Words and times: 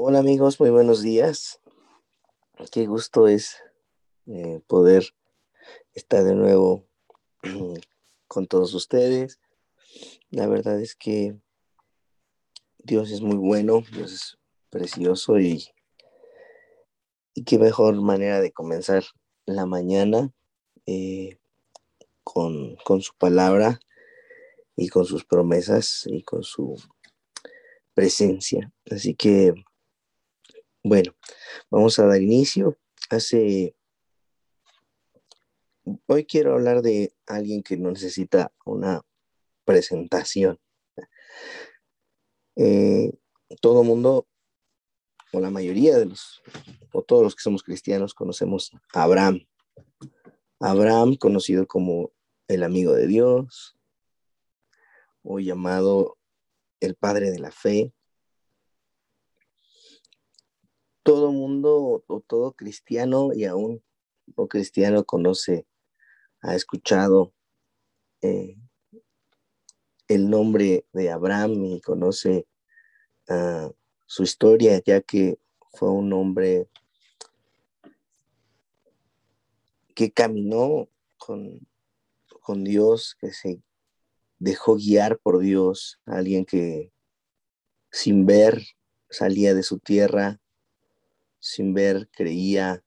Hola 0.00 0.20
amigos, 0.20 0.60
muy 0.60 0.70
buenos 0.70 1.02
días. 1.02 1.60
Qué 2.70 2.86
gusto 2.86 3.26
es 3.26 3.56
eh, 4.26 4.60
poder 4.68 5.12
estar 5.92 6.22
de 6.22 6.36
nuevo 6.36 6.86
con 8.28 8.46
todos 8.46 8.74
ustedes. 8.74 9.40
La 10.30 10.46
verdad 10.46 10.80
es 10.80 10.94
que 10.94 11.36
Dios 12.78 13.10
es 13.10 13.22
muy 13.22 13.34
bueno, 13.34 13.82
Dios 13.92 14.12
es 14.12 14.38
precioso 14.70 15.40
y, 15.40 15.66
qué 17.44 17.58
mejor 17.58 18.00
manera 18.00 18.40
de 18.40 18.52
comenzar 18.52 19.02
la 19.46 19.66
mañana 19.66 20.32
eh, 20.86 21.40
con 22.22 23.02
su 23.02 23.16
palabra 23.18 23.80
y 24.76 24.90
con 24.90 25.06
sus 25.06 25.24
promesas 25.24 26.04
y 26.06 26.22
con 26.22 26.44
su 26.44 26.76
presencia. 27.94 28.72
Así 28.88 29.16
que 29.16 29.54
bueno, 30.82 31.12
vamos 31.70 31.98
a 31.98 32.06
dar 32.06 32.20
inicio. 32.20 32.78
Hace. 33.10 33.74
Hoy 36.06 36.24
quiero 36.26 36.54
hablar 36.54 36.82
de 36.82 37.14
alguien 37.26 37.62
que 37.62 37.76
no 37.76 37.90
necesita 37.90 38.52
una 38.64 39.02
presentación. 39.64 40.58
Eh, 42.56 43.12
todo 43.60 43.84
mundo, 43.84 44.26
o 45.32 45.40
la 45.40 45.50
mayoría 45.50 45.98
de 45.98 46.06
los, 46.06 46.42
o 46.92 47.02
todos 47.02 47.22
los 47.22 47.34
que 47.34 47.42
somos 47.42 47.62
cristianos, 47.62 48.14
conocemos 48.14 48.72
a 48.92 49.02
Abraham. 49.02 49.46
Abraham, 50.60 51.16
conocido 51.16 51.66
como 51.66 52.12
el 52.48 52.62
amigo 52.62 52.92
de 52.94 53.06
Dios, 53.06 53.76
o 55.22 55.38
llamado 55.38 56.18
el 56.80 56.94
padre 56.94 57.30
de 57.30 57.38
la 57.38 57.50
fe, 57.50 57.92
todo 61.08 61.32
mundo 61.32 62.04
o 62.06 62.20
todo 62.20 62.52
cristiano 62.52 63.30
y 63.32 63.46
aún 63.46 63.82
no 64.36 64.46
cristiano 64.46 65.06
conoce, 65.06 65.66
ha 66.42 66.54
escuchado 66.54 67.32
eh, 68.20 68.58
el 70.06 70.28
nombre 70.28 70.84
de 70.92 71.10
Abraham 71.10 71.64
y 71.64 71.80
conoce 71.80 72.46
uh, 73.30 73.72
su 74.04 74.22
historia, 74.22 74.82
ya 74.84 75.00
que 75.00 75.38
fue 75.72 75.90
un 75.90 76.12
hombre 76.12 76.68
que 79.94 80.10
caminó 80.10 80.90
con, 81.16 81.66
con 82.42 82.64
Dios, 82.64 83.16
que 83.18 83.32
se 83.32 83.62
dejó 84.38 84.76
guiar 84.76 85.18
por 85.18 85.38
Dios, 85.38 86.02
alguien 86.04 86.44
que 86.44 86.92
sin 87.90 88.26
ver 88.26 88.62
salía 89.08 89.54
de 89.54 89.62
su 89.62 89.78
tierra, 89.78 90.38
sin 91.38 91.74
ver, 91.74 92.08
creía 92.10 92.82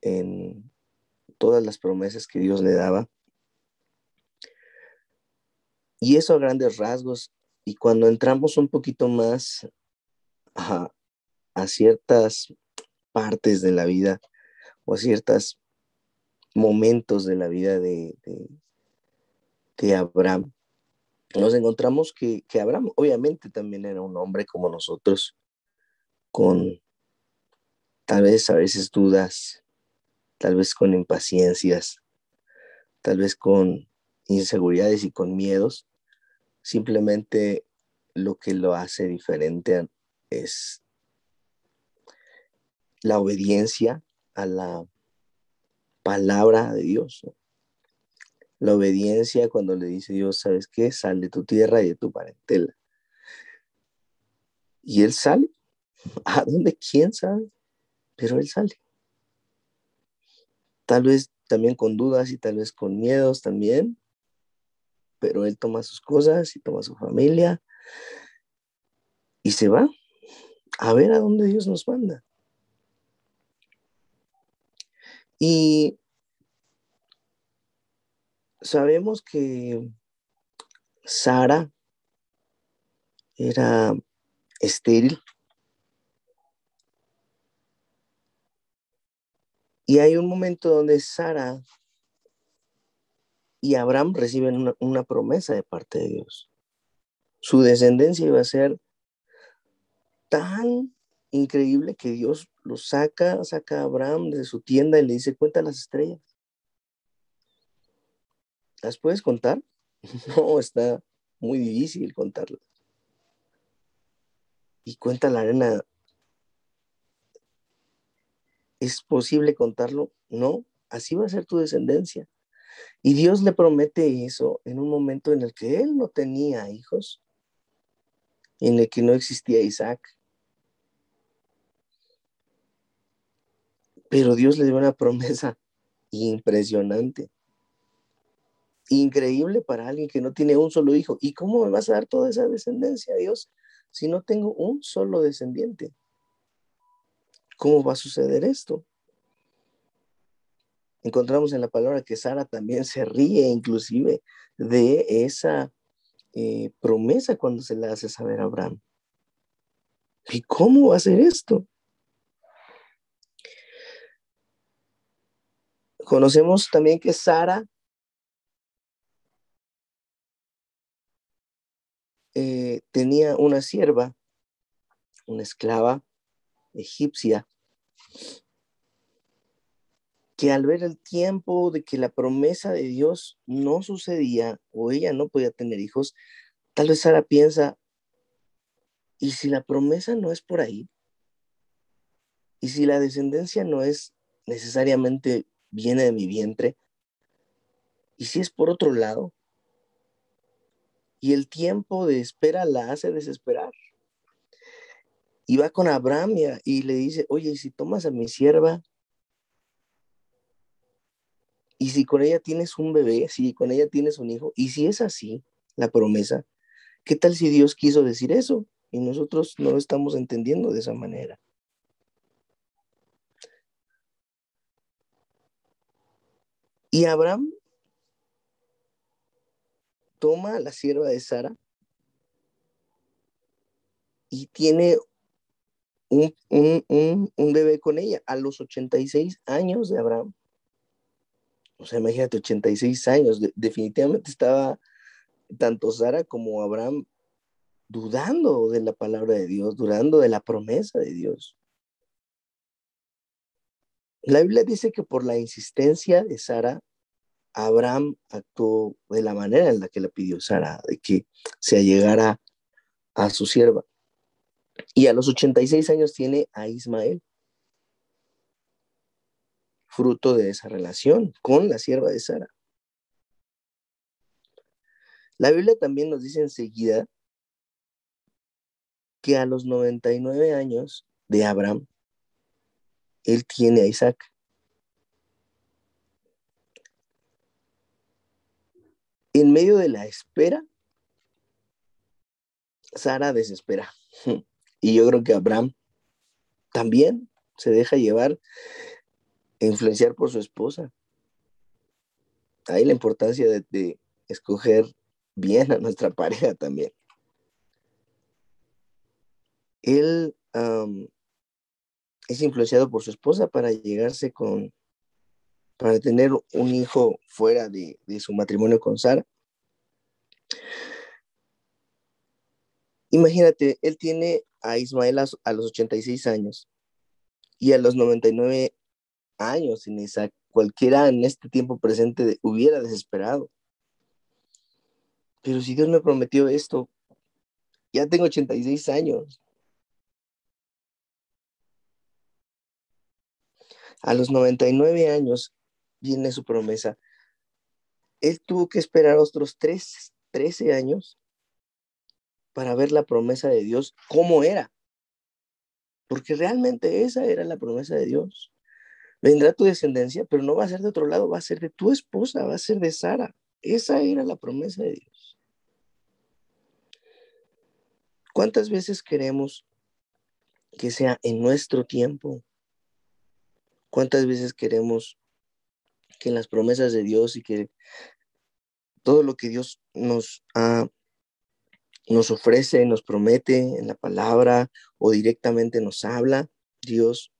en 0.00 0.70
todas 1.38 1.64
las 1.64 1.78
promesas 1.78 2.26
que 2.26 2.38
Dios 2.38 2.60
le 2.62 2.72
daba. 2.72 3.08
Y 6.00 6.16
eso 6.16 6.34
a 6.34 6.38
grandes 6.38 6.76
rasgos. 6.76 7.32
Y 7.64 7.76
cuando 7.76 8.08
entramos 8.08 8.56
un 8.56 8.68
poquito 8.68 9.08
más 9.08 9.68
a, 10.54 10.90
ciertas 11.66 12.52
partes 13.12 13.60
de 13.60 13.70
la 13.70 13.84
vida 13.84 14.20
o 14.84 14.94
a 14.94 14.96
ciertos 14.96 15.60
momentos 16.54 17.24
de 17.24 17.36
la 17.36 17.48
vida 17.48 17.78
de, 17.78 18.16
de, 19.76 19.94
Abraham, 19.94 20.52
nos 21.34 21.54
encontramos 21.54 22.12
que, 22.12 22.42
que 22.48 22.60
Abraham 22.60 22.90
obviamente 22.96 23.48
también 23.48 23.84
era 23.84 24.00
un 24.00 24.16
hombre 24.16 24.44
como 24.44 24.68
nosotros, 24.68 25.36
con 26.30 26.80
tal 28.04 28.24
vez 28.24 28.48
a 28.50 28.54
veces 28.54 28.90
dudas, 28.90 29.62
tal 30.38 30.56
vez 30.56 30.74
con 30.74 30.94
impaciencias, 30.94 31.98
tal 33.00 33.18
vez 33.18 33.36
con 33.36 33.88
inseguridades 34.26 35.04
y 35.04 35.12
con 35.12 35.36
miedos. 35.36 35.86
Simplemente 36.62 37.66
lo 38.14 38.36
que 38.36 38.54
lo 38.54 38.74
hace 38.74 39.06
diferente 39.06 39.88
es 40.30 40.82
la 43.02 43.18
obediencia 43.18 44.02
a 44.34 44.46
la 44.46 44.86
palabra 46.02 46.72
de 46.72 46.82
Dios. 46.82 47.22
La 48.58 48.74
obediencia 48.74 49.48
cuando 49.48 49.74
le 49.74 49.86
dice 49.86 50.12
Dios, 50.12 50.38
¿sabes 50.38 50.68
qué? 50.68 50.92
Sal 50.92 51.20
de 51.20 51.28
tu 51.28 51.44
tierra 51.44 51.82
y 51.82 51.88
de 51.88 51.94
tu 51.96 52.12
parentela. 52.12 52.76
Y 54.82 55.02
él 55.02 55.12
sale. 55.12 55.50
¿A 56.24 56.44
dónde? 56.44 56.76
¿Quién 56.76 57.12
sabe? 57.12 57.50
Pero 58.22 58.38
él 58.38 58.46
sale. 58.46 58.80
Tal 60.86 61.02
vez 61.02 61.32
también 61.48 61.74
con 61.74 61.96
dudas 61.96 62.30
y 62.30 62.38
tal 62.38 62.58
vez 62.58 62.70
con 62.70 63.00
miedos 63.00 63.42
también, 63.42 63.98
pero 65.18 65.44
él 65.44 65.58
toma 65.58 65.82
sus 65.82 66.00
cosas 66.00 66.54
y 66.54 66.60
toma 66.60 66.84
su 66.84 66.94
familia 66.94 67.60
y 69.42 69.50
se 69.50 69.66
va 69.66 69.88
a 70.78 70.92
ver 70.92 71.10
a 71.10 71.18
dónde 71.18 71.46
Dios 71.46 71.66
nos 71.66 71.88
manda. 71.88 72.24
Y 75.40 75.98
sabemos 78.60 79.20
que 79.20 79.90
Sara 81.02 81.72
era 83.34 83.92
estéril 84.60 85.18
Y 89.92 89.98
hay 89.98 90.16
un 90.16 90.26
momento 90.26 90.70
donde 90.70 90.98
Sara 91.00 91.62
y 93.60 93.74
Abraham 93.74 94.14
reciben 94.14 94.74
una, 94.80 95.02
promesa 95.02 95.54
de 95.54 95.62
parte 95.62 95.98
de 95.98 96.08
Dios. 96.08 96.50
Su 97.40 97.60
descendencia 97.60 98.24
iba 98.24 98.40
a 98.40 98.44
ser 98.44 98.80
tan 100.30 100.96
increíble 101.30 101.94
que 101.94 102.10
Dios 102.10 102.48
lo 102.62 102.78
saca, 102.78 103.44
saca 103.44 103.80
a 103.80 103.82
Abraham 103.82 104.30
de 104.30 104.44
su 104.44 104.62
tienda 104.62 104.98
y 104.98 105.04
le 105.04 105.12
dice, 105.12 105.36
cuenta 105.36 105.60
las 105.60 105.76
estrellas. 105.76 106.22
¿Las 108.80 108.96
puedes 108.96 109.20
contar? 109.20 109.62
No, 110.38 110.58
está 110.58 111.02
muy 111.38 111.58
difícil 111.58 112.14
contarlas. 112.14 112.62
Y 114.84 114.96
cuenta 114.96 115.28
la 115.28 115.40
arena 115.40 115.84
¿Es 118.82 119.00
posible 119.00 119.54
contarlo? 119.54 120.10
No, 120.28 120.64
así 120.90 121.14
va 121.14 121.26
a 121.26 121.28
ser 121.28 121.46
tu 121.46 121.58
descendencia. 121.58 122.26
Y 123.00 123.14
Dios 123.14 123.40
le 123.44 123.52
promete 123.52 124.24
eso 124.24 124.60
en 124.64 124.80
un 124.80 124.88
momento 124.90 125.32
en 125.32 125.42
el 125.42 125.54
que 125.54 125.76
él 125.76 125.96
no 125.96 126.08
tenía 126.08 126.68
hijos, 126.68 127.22
en 128.58 128.80
el 128.80 128.88
que 128.88 129.02
no 129.02 129.12
existía 129.12 129.60
Isaac. 129.60 130.00
Pero 134.10 134.34
Dios 134.34 134.58
le 134.58 134.64
dio 134.64 134.76
una 134.76 134.90
promesa 134.90 135.56
impresionante, 136.10 137.30
increíble 138.88 139.62
para 139.62 139.86
alguien 139.86 140.08
que 140.08 140.20
no 140.20 140.32
tiene 140.32 140.56
un 140.56 140.72
solo 140.72 140.96
hijo. 140.96 141.18
¿Y 141.20 141.34
cómo 141.34 141.64
me 141.64 141.70
vas 141.70 141.88
a 141.88 141.92
dar 141.92 142.06
toda 142.06 142.30
esa 142.30 142.48
descendencia, 142.48 143.14
Dios, 143.14 143.48
si 143.92 144.08
no 144.08 144.22
tengo 144.22 144.52
un 144.54 144.82
solo 144.82 145.20
descendiente? 145.20 145.94
¿Cómo 147.62 147.84
va 147.84 147.92
a 147.92 147.94
suceder 147.94 148.42
esto? 148.42 148.84
Encontramos 151.00 151.52
en 151.52 151.60
la 151.60 151.68
palabra 151.68 152.02
que 152.02 152.16
Sara 152.16 152.44
también 152.44 152.84
se 152.84 153.04
ríe 153.04 153.46
inclusive 153.46 154.20
de 154.56 155.06
esa 155.08 155.72
eh, 156.32 156.72
promesa 156.80 157.36
cuando 157.36 157.62
se 157.62 157.76
la 157.76 157.92
hace 157.92 158.08
saber 158.08 158.40
a 158.40 158.44
Abraham. 158.46 158.80
¿Y 160.28 160.42
cómo 160.42 160.88
va 160.88 160.96
a 160.96 160.98
ser 160.98 161.20
esto? 161.20 161.64
Conocemos 166.04 166.68
también 166.68 166.98
que 166.98 167.12
Sara 167.12 167.64
eh, 172.34 172.80
tenía 172.90 173.36
una 173.36 173.62
sierva, 173.62 174.16
una 175.26 175.44
esclava 175.44 176.02
egipcia, 176.74 177.46
que 180.42 180.50
al 180.50 180.66
ver 180.66 180.82
el 180.82 180.98
tiempo 180.98 181.70
de 181.70 181.84
que 181.84 181.96
la 181.96 182.08
promesa 182.08 182.72
de 182.72 182.82
Dios 182.82 183.38
no 183.46 183.80
sucedía 183.80 184.58
o 184.72 184.90
ella 184.90 185.12
no 185.12 185.28
podía 185.28 185.52
tener 185.52 185.78
hijos, 185.78 186.16
tal 186.74 186.88
vez 186.88 187.02
Sara 187.02 187.22
piensa, 187.22 187.78
¿y 189.20 189.30
si 189.30 189.48
la 189.48 189.62
promesa 189.62 190.16
no 190.16 190.32
es 190.32 190.42
por 190.42 190.60
ahí? 190.60 190.88
¿Y 192.58 192.70
si 192.70 192.86
la 192.86 192.98
descendencia 192.98 193.62
no 193.62 193.82
es 193.82 194.14
necesariamente 194.44 195.46
viene 195.70 196.02
de 196.02 196.10
mi 196.10 196.26
vientre? 196.26 196.76
¿Y 198.16 198.24
si 198.24 198.40
es 198.40 198.50
por 198.50 198.68
otro 198.68 198.92
lado? 198.92 199.32
Y 201.20 201.34
el 201.34 201.48
tiempo 201.48 202.04
de 202.04 202.18
espera 202.18 202.64
la 202.64 202.90
hace 202.90 203.12
desesperar. 203.12 203.70
Y 205.46 205.58
va 205.58 205.70
con 205.70 205.86
Abraham 205.86 206.34
y, 206.64 206.82
le 206.82 206.94
dice, 206.94 207.26
oye, 207.28 207.54
si 207.54 207.70
tomas 207.70 208.06
a 208.06 208.10
mi 208.10 208.26
sierva, 208.26 208.82
y 211.82 211.90
si 211.90 212.04
con 212.04 212.22
ella 212.22 212.38
tienes 212.38 212.78
un 212.78 212.92
bebé, 212.92 213.26
si 213.28 213.54
con 213.54 213.72
ella 213.72 213.88
tienes 213.88 214.20
un 214.20 214.30
hijo, 214.30 214.52
y 214.54 214.68
si 214.68 214.86
es 214.86 215.00
así 215.00 215.42
la 215.74 215.88
promesa, 215.88 216.46
¿qué 217.02 217.16
tal 217.16 217.34
si 217.34 217.48
Dios 217.48 217.74
quiso 217.74 218.04
decir 218.04 218.30
eso? 218.30 218.66
Y 218.92 219.00
nosotros 219.00 219.56
no 219.58 219.72
lo 219.72 219.78
estamos 219.78 220.14
entendiendo 220.14 220.70
de 220.70 220.78
esa 220.78 220.92
manera. 220.92 221.40
Y 226.92 227.06
Abraham 227.06 227.52
toma 230.20 230.54
a 230.54 230.60
la 230.60 230.70
sierva 230.70 231.08
de 231.08 231.18
Sara 231.18 231.52
y 234.30 234.46
tiene 234.52 234.98
un, 236.10 237.52
bebé 237.52 237.80
con 237.80 237.98
ella 237.98 238.22
a 238.24 238.36
los 238.36 238.60
86 238.60 239.40
años 239.46 239.88
de 239.88 239.98
Abraham. 239.98 240.32
O 241.82 241.86
sea, 241.86 241.98
imagínate, 241.98 242.36
86 242.36 243.08
años. 243.08 243.40
definitivamente 243.56 244.30
estaba 244.30 244.78
tanto 245.58 245.90
Sara 245.90 246.22
como 246.22 246.62
Abraham 246.62 247.04
dudando 247.88 248.68
de 248.70 248.80
la 248.80 248.92
palabra 248.92 249.34
de 249.34 249.46
Dios, 249.46 249.76
dudando 249.76 250.20
de 250.20 250.28
la 250.28 250.40
promesa 250.40 251.00
de 251.00 251.12
Dios. 251.12 251.56
La 254.22 254.40
Biblia 254.42 254.62
dice 254.62 254.92
que 254.92 255.02
por 255.02 255.24
la 255.24 255.36
insistencia 255.36 256.22
de 256.22 256.38
Sara, 256.38 256.80
Abraham 257.52 258.14
actuó 258.30 258.96
de 259.10 259.20
la 259.20 259.34
manera 259.34 259.68
en 259.68 259.80
la 259.80 259.88
que 259.88 260.00
le 260.00 260.08
pidió 260.08 260.40
Sara, 260.40 260.80
de 260.86 260.98
que 260.98 261.26
se 261.58 261.78
allegara 261.78 262.40
a 263.14 263.28
su 263.28 263.44
sierva. 263.44 263.84
Y 264.94 265.08
a 265.08 265.12
los 265.12 265.28
86 265.28 265.90
años 265.90 266.14
tiene 266.14 266.48
a 266.52 266.68
Ismael, 266.68 267.20
fruto 269.92 270.34
de 270.34 270.48
esa 270.48 270.68
relación 270.68 271.34
con 271.42 271.68
la 271.68 271.78
sierva 271.78 272.10
de 272.10 272.18
Sara. 272.18 272.48
La 275.36 275.50
Biblia 275.50 275.76
también 275.78 276.08
nos 276.08 276.22
dice 276.22 276.40
enseguida 276.40 277.06
que 279.20 279.36
a 279.36 279.44
los 279.44 279.66
99 279.66 280.54
años 280.54 281.06
de 281.28 281.44
Abraham, 281.44 281.86
él 283.24 283.44
tiene 283.46 283.82
a 283.82 283.86
Isaac. 283.86 284.32
En 289.34 289.52
medio 289.52 289.76
de 289.76 289.88
la 289.88 290.06
espera, 290.06 290.64
Sara 292.82 293.32
desespera. 293.32 293.92
Y 294.84 294.96
yo 294.96 295.06
creo 295.06 295.22
que 295.22 295.32
Abraham 295.32 295.74
también 296.72 297.30
se 297.56 297.70
deja 297.70 297.96
llevar, 297.96 298.40
influenciar 299.66 300.14
por 300.14 300.30
su 300.30 300.38
esposa. 300.38 300.92
Ahí 302.66 302.84
la 302.84 302.92
importancia 302.92 303.46
de, 303.48 303.98
escoger 304.28 304.84
bien 305.34 305.72
a 305.72 305.78
nuestra 305.78 306.10
pareja 306.14 306.54
también. 306.54 306.92
Él 309.82 310.34
es 312.28 312.40
influenciado 312.40 312.88
por 312.88 313.02
su 313.02 313.10
esposa 313.10 313.48
para 313.48 313.72
llegarse 313.72 314.32
con, 314.32 314.72
para 315.76 315.98
tener 315.98 316.30
un 316.52 316.74
hijo 316.74 317.18
fuera 317.26 317.68
de, 317.68 317.98
su 318.20 318.32
matrimonio 318.32 318.78
con 318.78 318.98
Sara. 318.98 319.26
Imagínate, 323.10 323.78
él 323.82 323.98
tiene 323.98 324.42
a 324.60 324.78
Ismael 324.78 325.18
a, 325.18 325.52
los 325.52 325.66
86 325.66 326.26
años 326.28 326.68
y 327.58 327.72
a 327.72 327.78
los 327.78 327.94
99 327.96 328.72
años 329.50 329.82
sin 329.82 329.98
Isaac. 329.98 330.32
Cualquiera 330.50 331.08
en 331.08 331.24
este 331.24 331.48
tiempo 331.48 331.78
presente 331.78 332.38
hubiera 332.42 332.80
desesperado. 332.80 333.50
Pero 335.42 335.60
si 335.60 335.74
Dios 335.74 335.88
me 335.88 336.00
prometió 336.00 336.48
esto, 336.48 336.88
ya 337.92 338.06
tengo 338.06 338.24
86 338.24 338.88
años. 338.88 339.40
A 344.00 344.14
los 344.14 344.30
99 344.30 345.10
años 345.10 345.54
viene 346.00 346.32
su 346.32 346.44
promesa. 346.44 346.98
Él 348.20 348.40
tuvo 348.40 348.68
que 348.68 348.78
esperar 348.78 349.18
otros 349.18 349.58
13 349.58 350.72
años 350.72 351.18
para 352.52 352.74
ver 352.74 352.92
la 352.92 353.04
promesa 353.04 353.48
de 353.48 353.62
Dios 353.62 353.94
cómo 354.08 354.44
era. 354.44 354.72
Porque 356.06 356.34
realmente 356.34 357.02
esa 357.02 357.24
era 357.24 357.44
la 357.44 357.56
promesa 357.56 357.94
de 357.94 358.06
Dios. 358.06 358.51
Vendrá 359.22 359.52
tu 359.52 359.64
descendencia, 359.64 360.24
pero 360.24 360.42
no 360.42 360.56
va 360.56 360.64
a 360.64 360.68
ser 360.68 360.80
de 360.80 360.88
otro 360.88 361.06
lado, 361.06 361.28
va 361.28 361.38
a 361.38 361.42
ser 361.42 361.60
de 361.60 361.70
tu 361.70 361.92
esposa, 361.92 362.44
va 362.44 362.54
a 362.54 362.58
ser 362.58 362.80
de 362.80 362.92
Sara. 362.92 363.34
Esa 363.62 364.02
era 364.02 364.24
la 364.24 364.36
promesa 364.36 364.82
de 364.82 364.92
Dios. 364.92 365.38
¿Cuántas 368.34 368.68
veces 368.68 369.02
queremos 369.02 369.64
que 370.76 370.90
sea 370.90 371.18
en 371.22 371.40
nuestro 371.40 371.86
tiempo? 371.86 372.42
¿Cuántas 373.90 374.26
veces 374.26 374.52
queremos 374.52 375.18
que 376.18 376.30
las 376.30 376.48
promesas 376.48 376.92
de 376.92 377.02
Dios 377.02 377.36
y 377.36 377.42
que 377.42 377.70
todo 379.02 379.22
lo 379.22 379.36
que 379.36 379.48
Dios 379.48 379.80
nos 379.94 380.44
ha 380.54 380.88
nos 382.08 382.30
ofrece, 382.30 382.84
nos 382.84 383.02
promete 383.02 383.58
en 383.78 383.86
la 383.86 383.94
palabra 383.94 384.70
o 384.98 385.10
directamente 385.10 385.80
nos 385.80 386.04
habla 386.04 386.48
Dios. 386.80 387.31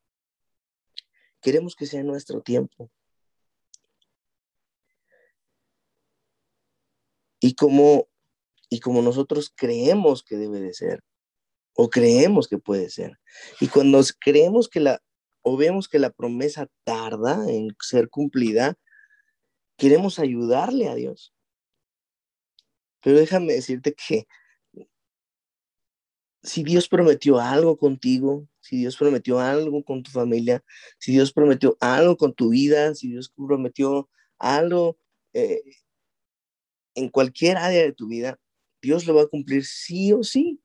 Queremos 1.42 1.76
que 1.76 1.86
sea 1.86 2.02
nuestro 2.02 2.40
tiempo. 2.40 2.90
Y 7.40 7.54
como, 7.54 8.08
y 8.70 8.78
como 8.80 9.02
nosotros 9.02 9.52
creemos 9.54 10.22
que 10.22 10.36
debe 10.36 10.60
de 10.60 10.72
ser, 10.72 11.02
o 11.74 11.90
creemos 11.90 12.46
que 12.46 12.58
puede 12.58 12.88
ser. 12.88 13.18
Y 13.60 13.66
cuando 13.66 14.00
creemos 14.20 14.68
que 14.68 14.80
la, 14.80 15.02
o 15.42 15.56
vemos 15.56 15.88
que 15.88 15.98
la 15.98 16.10
promesa 16.10 16.68
tarda 16.84 17.50
en 17.50 17.76
ser 17.80 18.08
cumplida, 18.08 18.78
queremos 19.76 20.20
ayudarle 20.20 20.88
a 20.88 20.94
Dios. 20.94 21.34
Pero 23.02 23.18
déjame 23.18 23.54
decirte 23.54 23.94
que 23.94 24.28
si 26.44 26.62
Dios 26.62 26.88
prometió 26.88 27.40
algo 27.40 27.76
contigo, 27.76 28.48
si 28.62 28.78
Dios 28.78 28.96
prometió 28.96 29.40
algo 29.40 29.84
con 29.84 30.02
tu 30.02 30.10
familia, 30.10 30.64
si 30.98 31.12
Dios 31.12 31.32
prometió 31.32 31.76
algo 31.80 32.16
con 32.16 32.32
tu 32.32 32.50
vida, 32.50 32.94
si 32.94 33.08
Dios 33.10 33.32
prometió 33.36 34.08
algo 34.38 34.98
eh, 35.34 35.62
en 36.94 37.08
cualquier 37.10 37.56
área 37.58 37.82
de 37.82 37.92
tu 37.92 38.08
vida, 38.08 38.38
Dios 38.80 39.06
lo 39.06 39.14
va 39.14 39.22
a 39.22 39.26
cumplir 39.26 39.64
sí 39.64 40.12
o 40.12 40.22
sí. 40.22 40.60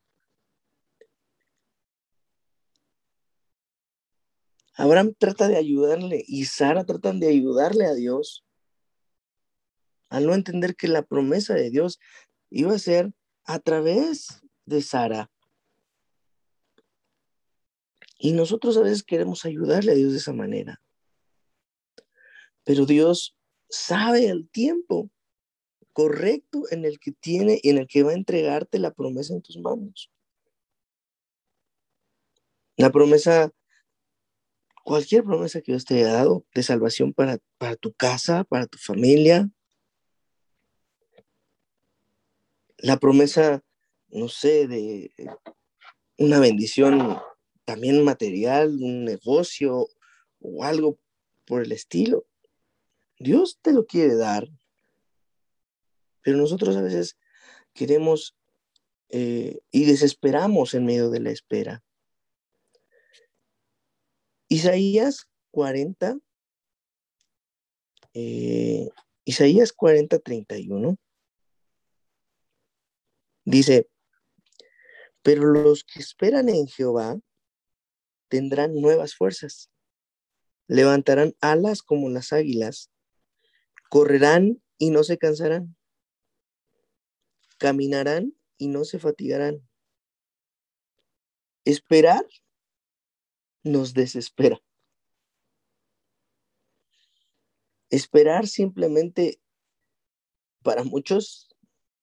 Abraham 4.75 5.13
trata 5.17 5.47
de 5.47 5.57
ayudarle 5.57 6.23
y 6.27 6.45
Sara 6.45 6.85
tratan 6.85 7.19
de 7.19 7.29
ayudarle 7.29 7.85
a 7.85 7.95
Dios 7.95 8.45
al 10.09 10.27
no 10.27 10.35
entender 10.35 10.75
que 10.75 10.87
la 10.87 11.01
promesa 11.01 11.55
de 11.55 11.71
Dios 11.71 11.99
iba 12.51 12.75
a 12.75 12.79
ser 12.79 13.11
a 13.43 13.59
través 13.59 14.41
de 14.65 14.81
Sara. 14.81 15.31
Y 18.17 18.33
nosotros 18.33 18.77
a 18.77 18.81
veces 18.81 19.03
queremos 19.03 19.45
ayudarle 19.45 19.91
a 19.91 19.95
Dios 19.95 20.11
de 20.11 20.17
esa 20.17 20.33
manera. 20.33 20.81
Pero 22.63 22.85
Dios 22.85 23.37
sabe 23.69 24.27
el 24.27 24.49
tiempo 24.49 25.09
correcto 25.93 26.63
en 26.69 26.85
el 26.85 26.99
que 26.99 27.11
tiene 27.11 27.59
y 27.61 27.69
en 27.69 27.77
el 27.77 27.87
que 27.87 28.03
va 28.03 28.11
a 28.11 28.15
entregarte 28.15 28.79
la 28.79 28.91
promesa 28.91 29.33
en 29.33 29.41
tus 29.41 29.57
manos. 29.57 30.11
La 32.75 32.91
promesa, 32.91 33.51
cualquier 34.83 35.23
promesa 35.23 35.61
que 35.61 35.71
Dios 35.71 35.85
te 35.85 35.95
haya 35.95 36.13
dado 36.13 36.45
de 36.53 36.61
salvación 36.61 37.13
para, 37.13 37.39
para 37.57 37.75
tu 37.75 37.93
casa, 37.93 38.43
para 38.43 38.67
tu 38.67 38.77
familia. 38.77 39.49
La 42.77 42.97
promesa, 42.97 43.63
no 44.09 44.27
sé, 44.27 44.67
de 44.67 45.11
una 46.17 46.39
bendición 46.39 47.19
también 47.67 48.01
material, 48.05 48.77
un 48.81 49.03
negocio 49.03 49.89
o 50.39 50.63
algo 50.63 50.97
por 51.45 51.61
el 51.61 51.73
estilo. 51.73 52.25
Dios 53.19 53.59
te 53.61 53.73
lo 53.73 53.85
quiere 53.85 54.15
dar, 54.15 54.47
pero 56.21 56.37
nosotros 56.37 56.77
a 56.77 56.81
veces 56.81 57.17
queremos 57.73 58.37
eh, 59.09 59.59
y 59.69 59.83
desesperamos 59.83 60.75
en 60.75 60.85
medio 60.85 61.09
de 61.09 61.19
la 61.19 61.31
espera. 61.31 61.83
Isaías 64.47 65.27
40, 65.51 66.19
eh, 68.13 68.87
Isaías 69.25 69.73
40, 69.73 70.19
31, 70.19 70.97
dice, 73.43 73.89
pero 75.21 75.43
los 75.43 75.83
que 75.83 75.99
esperan 75.99 76.47
en 76.47 76.65
Jehová 76.67 77.19
tendrán 78.29 78.75
nuevas 78.75 79.15
fuerzas. 79.15 79.69
Levantarán 80.67 81.35
alas 81.41 81.81
como 81.81 82.09
las 82.09 82.33
águilas. 82.33 82.91
Correrán 83.89 84.61
y 84.77 84.89
no 84.89 85.03
se 85.03 85.17
cansarán. 85.17 85.75
Caminarán 87.57 88.33
y 88.57 88.67
no 88.67 88.83
se 88.83 88.99
fatigarán. 88.99 89.67
Esperar 91.65 92.25
nos 93.63 93.93
desespera. 93.93 94.61
Esperar 97.89 98.47
simplemente 98.47 99.39
para 100.61 100.83
muchos, 100.83 101.49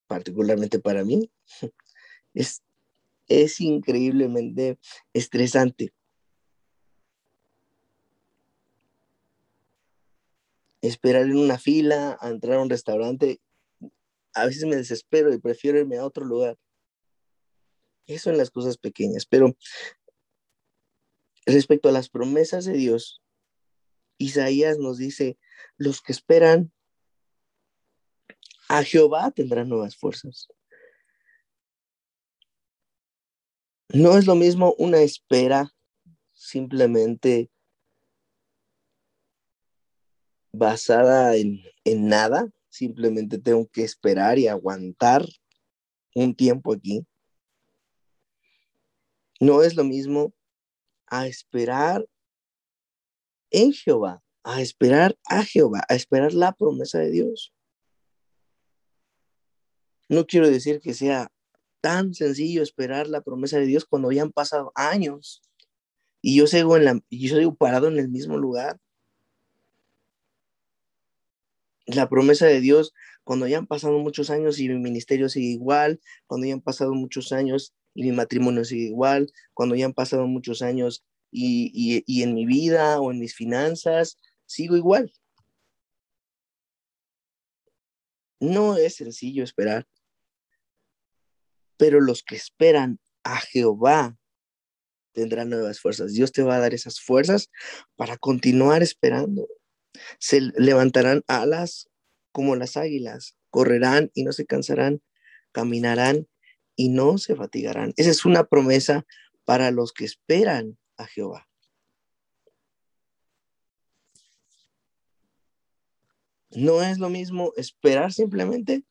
particularmente 0.06 0.78
para 0.78 1.04
mí, 1.04 1.30
es, 2.34 2.62
es 3.26 3.60
increíblemente 3.60 4.78
estresante. 5.12 5.92
Esperar 10.84 11.22
en 11.22 11.38
una 11.38 11.58
fila, 11.58 12.18
a 12.20 12.28
entrar 12.28 12.58
a 12.58 12.62
un 12.62 12.68
restaurante, 12.68 13.40
a 14.34 14.44
veces 14.44 14.64
me 14.64 14.76
desespero 14.76 15.32
y 15.32 15.38
prefiero 15.38 15.78
irme 15.78 15.96
a 15.96 16.04
otro 16.04 16.26
lugar. 16.26 16.58
Eso 18.06 18.28
en 18.28 18.36
las 18.36 18.50
cosas 18.50 18.76
pequeñas, 18.76 19.24
pero 19.24 19.56
respecto 21.46 21.88
a 21.88 21.92
las 21.92 22.10
promesas 22.10 22.66
de 22.66 22.74
Dios, 22.74 23.22
Isaías 24.18 24.76
nos 24.76 24.98
dice, 24.98 25.38
los 25.78 26.02
que 26.02 26.12
esperan 26.12 26.70
a 28.68 28.84
Jehová 28.84 29.30
tendrán 29.30 29.70
nuevas 29.70 29.96
fuerzas. 29.96 30.48
No 33.88 34.18
es 34.18 34.26
lo 34.26 34.34
mismo 34.34 34.74
una 34.76 35.00
espera 35.00 35.72
simplemente 36.32 37.50
basada 40.54 41.36
en, 41.36 41.60
en 41.84 42.08
nada, 42.08 42.48
simplemente 42.68 43.38
tengo 43.38 43.66
que 43.68 43.82
esperar 43.82 44.38
y 44.38 44.48
aguantar 44.48 45.24
un 46.14 46.34
tiempo 46.34 46.72
aquí. 46.72 47.06
No 49.40 49.62
es 49.62 49.76
lo 49.76 49.84
mismo 49.84 50.32
a 51.06 51.26
esperar 51.26 52.06
en 53.50 53.72
Jehová, 53.72 54.22
a 54.42 54.60
esperar 54.60 55.16
a 55.24 55.44
Jehová, 55.44 55.84
a 55.88 55.94
esperar 55.94 56.32
la 56.32 56.52
promesa 56.52 56.98
de 56.98 57.10
Dios. 57.10 57.52
No 60.08 60.26
quiero 60.26 60.48
decir 60.48 60.80
que 60.80 60.94
sea 60.94 61.30
tan 61.80 62.14
sencillo 62.14 62.62
esperar 62.62 63.08
la 63.08 63.20
promesa 63.20 63.58
de 63.58 63.66
Dios 63.66 63.84
cuando 63.84 64.10
ya 64.10 64.22
han 64.22 64.32
pasado 64.32 64.72
años 64.74 65.42
y 66.22 66.36
yo 66.36 66.46
sigo, 66.46 66.78
en 66.78 66.86
la, 66.86 67.00
yo 67.10 67.36
sigo 67.36 67.54
parado 67.54 67.88
en 67.88 67.98
el 67.98 68.08
mismo 68.08 68.38
lugar. 68.38 68.80
La 71.86 72.08
promesa 72.08 72.46
de 72.46 72.60
Dios 72.60 72.94
cuando 73.24 73.46
ya 73.46 73.58
han 73.58 73.66
pasado 73.66 73.98
muchos 73.98 74.30
años 74.30 74.58
y 74.58 74.68
mi 74.68 74.78
ministerio 74.78 75.28
sigue 75.28 75.48
igual, 75.48 76.00
cuando 76.26 76.46
ya 76.46 76.54
han 76.54 76.60
pasado 76.60 76.94
muchos 76.94 77.32
años 77.32 77.74
y 77.94 78.02
mi 78.02 78.12
matrimonio 78.12 78.64
sigue 78.64 78.86
igual, 78.86 79.32
cuando 79.54 79.74
ya 79.74 79.86
han 79.86 79.94
pasado 79.94 80.26
muchos 80.26 80.62
años 80.62 81.04
y, 81.30 81.70
y, 81.74 82.04
y 82.06 82.22
en 82.22 82.34
mi 82.34 82.46
vida 82.46 83.00
o 83.00 83.10
en 83.10 83.18
mis 83.18 83.34
finanzas, 83.34 84.18
sigo 84.46 84.76
igual. 84.76 85.12
No 88.40 88.76
es 88.76 88.96
sencillo 88.96 89.42
esperar 89.42 89.86
pero 91.76 92.00
los 92.00 92.22
que 92.22 92.36
esperan 92.36 93.00
a 93.22 93.36
Jehová 93.40 94.16
tendrán 95.12 95.50
nuevas 95.50 95.80
fuerzas. 95.80 96.12
Dios 96.12 96.32
te 96.32 96.42
va 96.42 96.56
a 96.56 96.60
dar 96.60 96.74
esas 96.74 97.00
fuerzas 97.00 97.50
para 97.96 98.16
continuar 98.16 98.82
esperando. 98.82 99.46
Se 100.18 100.40
levantarán 100.40 101.22
alas 101.26 101.88
como 102.32 102.56
las 102.56 102.76
águilas, 102.76 103.36
correrán 103.50 104.10
y 104.14 104.24
no 104.24 104.32
se 104.32 104.46
cansarán, 104.46 105.02
caminarán 105.52 106.28
y 106.76 106.88
no 106.88 107.18
se 107.18 107.36
fatigarán. 107.36 107.92
Esa 107.96 108.10
es 108.10 108.24
una 108.24 108.44
promesa 108.44 109.06
para 109.44 109.70
los 109.70 109.92
que 109.92 110.04
esperan 110.04 110.78
a 110.96 111.06
Jehová. 111.06 111.48
No 116.50 116.82
es 116.82 116.98
lo 116.98 117.08
mismo 117.08 117.52
esperar 117.56 118.12
simplemente 118.12 118.84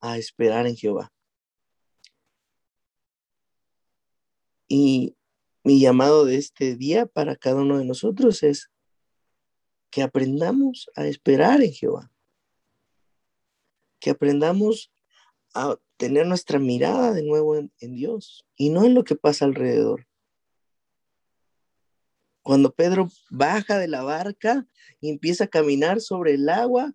a 0.00 0.18
esperar 0.18 0.66
en 0.66 0.76
Jehová. 0.76 1.12
Y 4.68 5.16
mi 5.64 5.80
llamado 5.80 6.24
de 6.24 6.36
este 6.36 6.76
día 6.76 7.06
para 7.06 7.36
cada 7.36 7.62
uno 7.62 7.78
de 7.78 7.84
nosotros 7.84 8.42
es 8.42 8.71
que 9.92 10.02
aprendamos 10.02 10.90
a 10.96 11.06
esperar 11.06 11.62
en 11.62 11.72
Jehová, 11.72 12.10
que 14.00 14.10
aprendamos 14.10 14.90
a 15.54 15.76
tener 15.98 16.26
nuestra 16.26 16.58
mirada 16.58 17.12
de 17.12 17.22
nuevo 17.22 17.54
en, 17.56 17.70
Dios 17.78 18.44
y 18.56 18.70
no 18.70 18.84
en 18.84 18.94
lo 18.94 19.04
que 19.04 19.16
pasa 19.16 19.44
alrededor. 19.44 20.08
Cuando 22.40 22.74
Pedro 22.74 23.08
baja 23.30 23.78
de 23.78 23.86
la 23.86 24.02
barca 24.02 24.66
y 24.98 25.10
empieza 25.10 25.44
a 25.44 25.48
caminar 25.48 26.00
sobre 26.00 26.34
el 26.34 26.48
agua, 26.48 26.92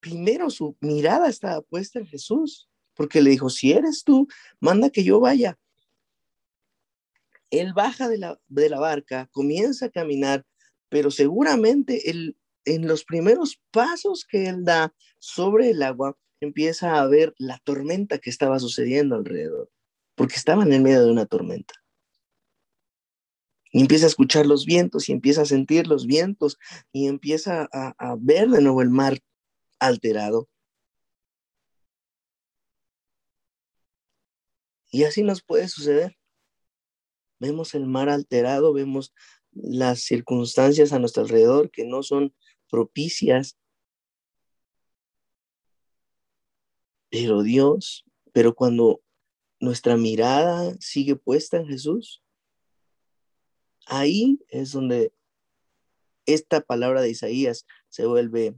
primero 0.00 0.48
su 0.48 0.74
mirada 0.80 1.28
estaba 1.28 1.60
puesta 1.60 1.98
en 1.98 2.06
Jesús, 2.06 2.68
porque 2.94 3.20
le 3.20 3.30
dijo, 3.30 3.50
si 3.50 3.72
eres 3.72 4.04
tú, 4.04 4.26
manda 4.58 4.88
que 4.88 5.04
yo 5.04 5.20
vaya. 5.20 5.58
Él 7.50 7.74
baja 7.74 8.08
de 8.08 8.18
la, 8.18 8.80
barca, 8.80 9.28
comienza 9.32 9.86
a 9.86 9.90
caminar, 9.90 10.46
pero 10.96 11.10
seguramente 11.10 12.10
en 12.64 12.88
los 12.88 13.04
primeros 13.04 13.60
pasos 13.70 14.24
que 14.24 14.46
él 14.46 14.64
da 14.64 14.94
sobre 15.18 15.68
el 15.68 15.82
agua, 15.82 16.16
empieza 16.40 16.98
a 16.98 17.06
ver 17.06 17.34
la 17.36 17.58
tormenta 17.58 18.16
que 18.16 18.30
estaba 18.30 18.58
sucediendo 18.60 19.14
alrededor, 19.14 19.70
porque 20.14 20.36
estaban 20.36 20.72
en 20.72 20.82
medio 20.82 21.04
de 21.04 21.10
una 21.10 21.26
tormenta. 21.26 21.74
Y 23.70 23.82
empieza 23.82 24.06
a 24.06 24.08
escuchar 24.08 24.46
los 24.46 24.64
vientos 24.64 25.10
y 25.10 25.12
empieza 25.12 25.42
a 25.42 25.44
sentir 25.44 25.86
los 25.86 26.06
vientos 26.06 26.58
y 26.92 27.08
empieza 27.08 27.68
a 27.70 28.16
ver 28.18 28.48
de 28.48 28.62
nuevo 28.62 28.80
el 28.80 28.88
mar 28.88 29.18
alterado. 29.78 30.48
Y 34.90 35.04
así 35.04 35.22
nos 35.22 35.42
puede 35.42 35.68
suceder 35.68 36.16
vemos 37.38 37.74
el 37.74 37.86
mar 37.86 38.08
alterado, 38.08 38.72
vemos 38.72 39.12
las 39.62 40.00
circunstancias 40.00 40.92
a 40.92 40.98
nuestro 40.98 41.22
alrededor 41.22 41.70
que 41.70 41.84
no 41.84 42.02
son 42.02 42.34
propicias. 42.70 43.58
Pero 47.10 47.42
Dios, 47.42 48.04
pero 48.32 48.54
cuando 48.54 49.00
nuestra 49.60 49.96
mirada 49.96 50.74
sigue 50.80 51.16
puesta 51.16 51.56
en 51.56 51.66
Jesús, 51.66 52.22
ahí 53.86 54.38
es 54.48 54.72
donde 54.72 55.12
esta 56.26 56.60
palabra 56.60 57.00
de 57.00 57.10
Isaías 57.10 57.66
se 57.88 58.06
vuelve 58.06 58.54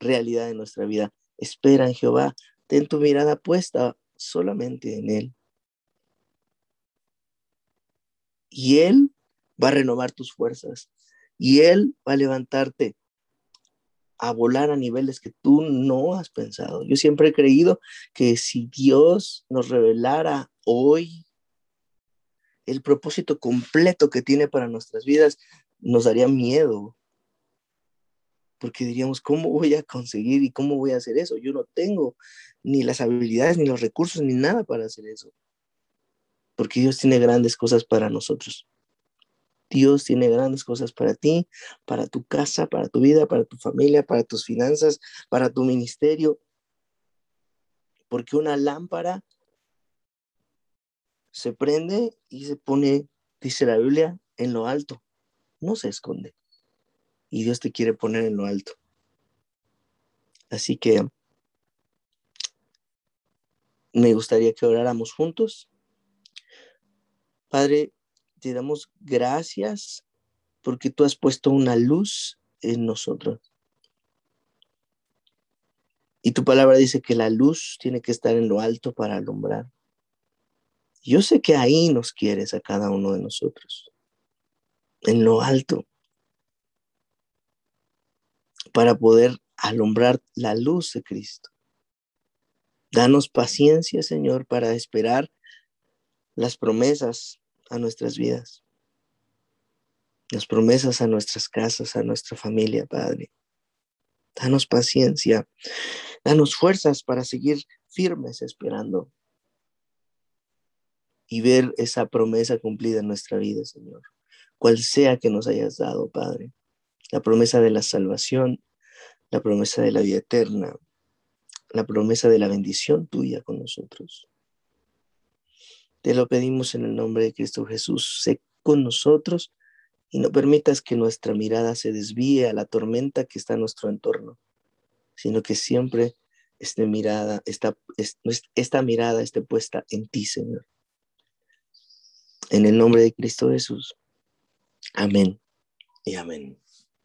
realidad 0.00 0.50
en 0.50 0.56
nuestra 0.56 0.84
vida. 0.84 1.14
Espera 1.38 1.86
en 1.86 1.94
Jehová, 1.94 2.34
ten 2.66 2.86
tu 2.86 2.98
mirada 2.98 3.36
puesta 3.36 3.96
solamente 4.16 4.98
en 4.98 5.10
Él. 5.10 5.34
y 8.56 8.78
Él 8.78 9.14
va 9.62 9.68
a 9.68 9.72
renovar 9.72 10.12
tus 10.12 10.32
fuerzas 10.32 10.90
y 11.38 11.60
Él 11.60 11.94
va 12.06 12.14
a 12.14 12.16
levantarte 12.16 12.96
a 14.18 14.32
volar 14.32 14.70
a 14.70 14.76
niveles 14.76 15.20
que 15.20 15.32
tú 15.42 15.60
no 15.62 16.14
has 16.14 16.30
pensado. 16.30 16.82
Yo 16.84 16.96
siempre 16.96 17.28
he 17.28 17.32
creído 17.32 17.80
que 18.14 18.36
si 18.36 18.66
Dios 18.66 19.44
nos 19.50 19.68
revelara 19.68 20.50
hoy 20.64 21.26
el 22.64 22.80
propósito 22.82 23.38
completo 23.38 24.08
que 24.08 24.22
tiene 24.22 24.48
para 24.48 24.68
nuestras 24.68 25.04
vidas, 25.04 25.38
nos 25.78 26.04
daría 26.04 26.28
miedo. 26.28 26.96
Porque 28.58 28.86
diríamos, 28.86 29.20
¿cómo 29.20 29.50
voy 29.50 29.74
a 29.74 29.82
conseguir 29.82 30.42
y 30.42 30.50
cómo 30.50 30.76
voy 30.76 30.92
a 30.92 30.96
hacer 30.96 31.18
eso? 31.18 31.36
Yo 31.36 31.52
no 31.52 31.64
tengo 31.74 32.16
ni 32.62 32.82
las 32.82 33.02
habilidades, 33.02 33.58
ni 33.58 33.66
los 33.66 33.82
recursos, 33.82 34.22
ni 34.22 34.32
nada 34.32 34.64
para 34.64 34.86
hacer 34.86 35.06
eso 35.06 35.30
porque 36.56 36.80
Dios 36.80 36.98
tiene 36.98 37.18
grandes 37.18 37.56
cosas 37.56 37.84
para 37.84 38.10
nosotros. 38.10 38.66
Dios 39.68 40.04
tiene 40.04 40.28
grandes 40.28 40.64
cosas 40.64 40.92
para 40.92 41.14
ti, 41.14 41.48
para 41.84 42.06
tu 42.06 42.24
casa, 42.24 42.66
para 42.66 42.88
tu 42.88 43.00
vida, 43.00 43.26
para 43.26 43.44
tu 43.44 43.56
familia, 43.56 44.04
para 44.04 44.24
tus 44.24 44.44
finanzas, 44.44 45.00
para 45.28 45.50
tu 45.50 45.64
ministerio. 45.64 46.38
Porque 48.08 48.36
una 48.36 48.56
lámpara 48.56 49.24
se 51.30 51.52
prende 51.52 52.16
y 52.28 52.46
se 52.46 52.56
pone, 52.56 53.08
dice 53.40 53.66
la 53.66 53.78
Biblia, 53.78 54.18
en 54.36 54.52
lo 54.52 54.66
alto. 54.66 55.02
No 55.60 55.76
se 55.76 55.88
esconde. 55.88 56.34
Y 57.28 57.44
Dios 57.44 57.60
te 57.60 57.72
quiere 57.72 57.94
poner 57.94 58.24
en 58.24 58.36
lo 58.36 58.46
alto. 58.46 58.72
Así 60.48 60.76
que 60.76 61.08
me 63.92 64.14
gustaría 64.14 64.52
que 64.52 64.66
oráramos 64.66 65.12
juntos 65.12 65.68
Padre, 67.48 67.92
te 68.46 68.54
damos 68.54 68.92
gracias 69.00 70.06
porque 70.62 70.88
tú 70.88 71.02
has 71.02 71.16
puesto 71.16 71.50
una 71.50 71.74
luz 71.74 72.38
en 72.60 72.86
nosotros. 72.86 73.40
Y 76.22 76.30
tu 76.30 76.44
palabra 76.44 76.76
dice 76.76 77.02
que 77.02 77.16
la 77.16 77.28
luz 77.28 77.76
tiene 77.80 78.00
que 78.00 78.12
estar 78.12 78.36
en 78.36 78.46
lo 78.48 78.60
alto 78.60 78.92
para 78.92 79.16
alumbrar. 79.16 79.66
Yo 81.02 81.22
sé 81.22 81.40
que 81.40 81.56
ahí 81.56 81.88
nos 81.88 82.12
quieres 82.12 82.54
a 82.54 82.60
cada 82.60 82.88
uno 82.88 83.14
de 83.14 83.20
nosotros, 83.20 83.90
en 85.00 85.24
lo 85.24 85.40
alto, 85.40 85.84
para 88.72 88.94
poder 88.94 89.38
alumbrar 89.56 90.22
la 90.36 90.54
luz 90.54 90.92
de 90.92 91.02
Cristo. 91.02 91.50
Danos 92.92 93.28
paciencia, 93.28 94.04
Señor, 94.04 94.46
para 94.46 94.72
esperar 94.72 95.32
las 96.36 96.56
promesas 96.56 97.40
a 97.70 97.78
nuestras 97.78 98.16
vidas, 98.16 98.64
las 100.30 100.46
promesas 100.46 101.00
a 101.00 101.06
nuestras 101.06 101.48
casas, 101.48 101.96
a 101.96 102.02
nuestra 102.02 102.36
familia, 102.36 102.86
Padre. 102.86 103.30
Danos 104.34 104.66
paciencia, 104.66 105.48
danos 106.24 106.54
fuerzas 106.56 107.02
para 107.02 107.24
seguir 107.24 107.58
firmes 107.88 108.42
esperando 108.42 109.10
y 111.26 111.40
ver 111.40 111.72
esa 111.76 112.06
promesa 112.06 112.58
cumplida 112.58 113.00
en 113.00 113.08
nuestra 113.08 113.38
vida, 113.38 113.64
Señor. 113.64 114.02
Cual 114.58 114.78
sea 114.78 115.16
que 115.16 115.30
nos 115.30 115.46
hayas 115.46 115.78
dado, 115.78 116.10
Padre. 116.10 116.52
La 117.12 117.20
promesa 117.20 117.60
de 117.60 117.70
la 117.70 117.82
salvación, 117.82 118.62
la 119.30 119.40
promesa 119.40 119.82
de 119.82 119.92
la 119.92 120.00
vida 120.00 120.18
eterna, 120.18 120.76
la 121.70 121.86
promesa 121.86 122.28
de 122.28 122.38
la 122.38 122.48
bendición 122.48 123.06
tuya 123.06 123.42
con 123.42 123.58
nosotros. 123.58 124.28
Te 126.06 126.14
lo 126.14 126.28
pedimos 126.28 126.76
en 126.76 126.84
el 126.84 126.94
nombre 126.94 127.24
de 127.24 127.34
Cristo 127.34 127.64
Jesús. 127.64 128.20
Sé 128.22 128.40
con 128.62 128.84
nosotros 128.84 129.52
y 130.08 130.20
no 130.20 130.30
permitas 130.30 130.80
que 130.80 130.94
nuestra 130.94 131.34
mirada 131.34 131.74
se 131.74 131.90
desvíe 131.90 132.46
a 132.46 132.52
la 132.52 132.64
tormenta 132.64 133.24
que 133.24 133.40
está 133.40 133.54
en 133.54 133.58
nuestro 133.58 133.90
entorno, 133.90 134.38
sino 135.16 135.42
que 135.42 135.56
siempre 135.56 136.14
esté 136.60 136.86
mirada, 136.86 137.42
esta, 137.44 137.76
esta 138.54 138.82
mirada 138.82 139.20
esté 139.20 139.42
puesta 139.42 139.84
en 139.90 140.06
ti, 140.06 140.26
Señor. 140.26 140.64
En 142.50 142.66
el 142.66 142.78
nombre 142.78 143.02
de 143.02 143.12
Cristo 143.12 143.50
Jesús. 143.50 143.96
Amén 144.94 145.40
y 146.04 146.14
amén. 146.14 146.56